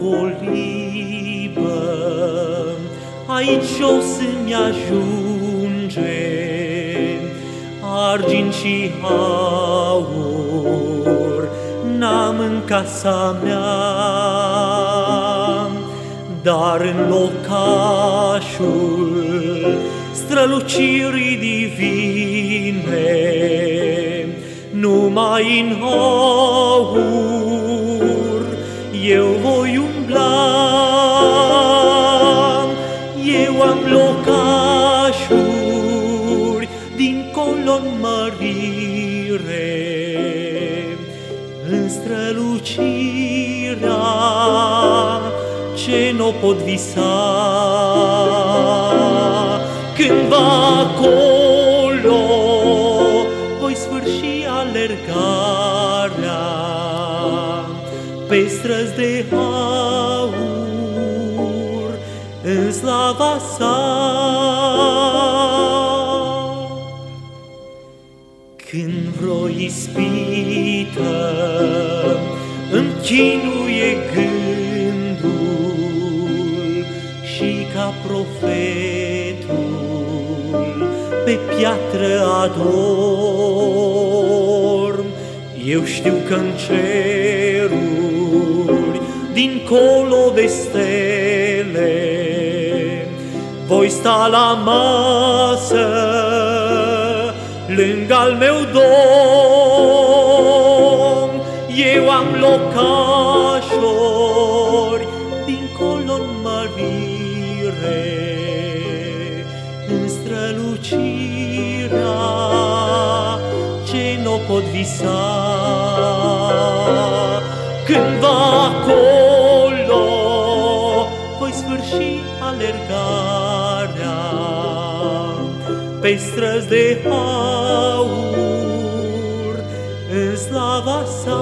[0.00, 1.74] colibă,
[3.26, 6.26] aici o să-mi ajunge
[8.12, 8.90] argint și
[9.92, 10.28] aur,
[11.98, 13.58] n-am în casa mea,
[16.42, 18.56] dar în locașul
[20.12, 22.86] strălucirii divine,
[24.72, 27.45] numai în aur,
[29.16, 30.34] eu voi umbla.
[33.44, 35.16] Eu am locașuri
[36.96, 39.74] dincolo în mărire,
[41.70, 42.76] în strălucirea
[45.74, 47.16] ce nu pot visa.
[49.96, 50.46] Cândva
[50.78, 52.20] acolo
[53.60, 55.55] voi sfârși alergarea
[58.28, 60.36] pe străzi de aur
[62.42, 63.76] în slava sa.
[68.70, 71.16] Când vreo ispită
[72.72, 75.36] îmi chinuie gândul
[77.34, 79.76] și ca profetul
[81.24, 82.10] pe piatră
[82.42, 82.66] adorm,
[85.66, 87.45] eu știu că în ceruri,
[89.36, 91.92] dincolo de stele,
[93.66, 95.86] voi sta la masă
[97.66, 98.86] lângă al meu domn.
[101.94, 103.76] Eu am locașuri
[105.44, 108.04] dincolo în mărire,
[109.88, 110.96] în strălucirea
[113.84, 115.24] ce nu pot visa.
[117.84, 118.15] Cândva
[122.48, 124.20] alergarea
[126.00, 128.36] pe străzi de aur
[130.12, 131.40] în slava sa.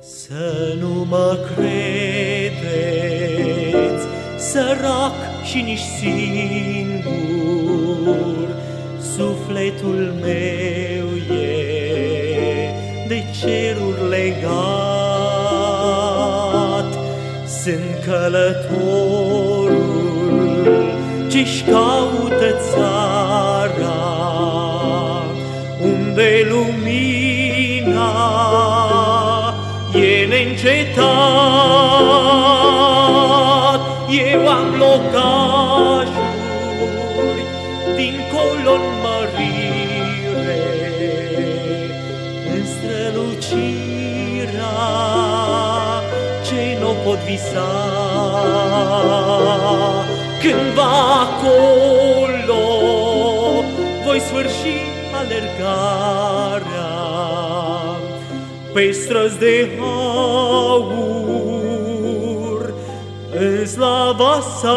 [0.00, 2.56] Să nu mă credeți
[4.38, 6.96] sărac și nici singur,
[9.16, 11.06] sufletul meu
[11.38, 11.50] e
[13.08, 14.65] de ceruri legat.
[18.06, 19.76] Călătorul
[21.30, 24.02] ce-și caută țara,
[25.80, 28.12] unde lumina
[29.94, 31.45] e neîncetat.
[46.46, 47.70] Ce nu pot visa.
[50.40, 50.90] Cândva
[51.24, 52.64] acolo
[54.04, 54.76] voi sfârși
[55.14, 56.94] alergarea
[58.72, 61.06] pe străzi de aur
[63.38, 64.76] în slava sa.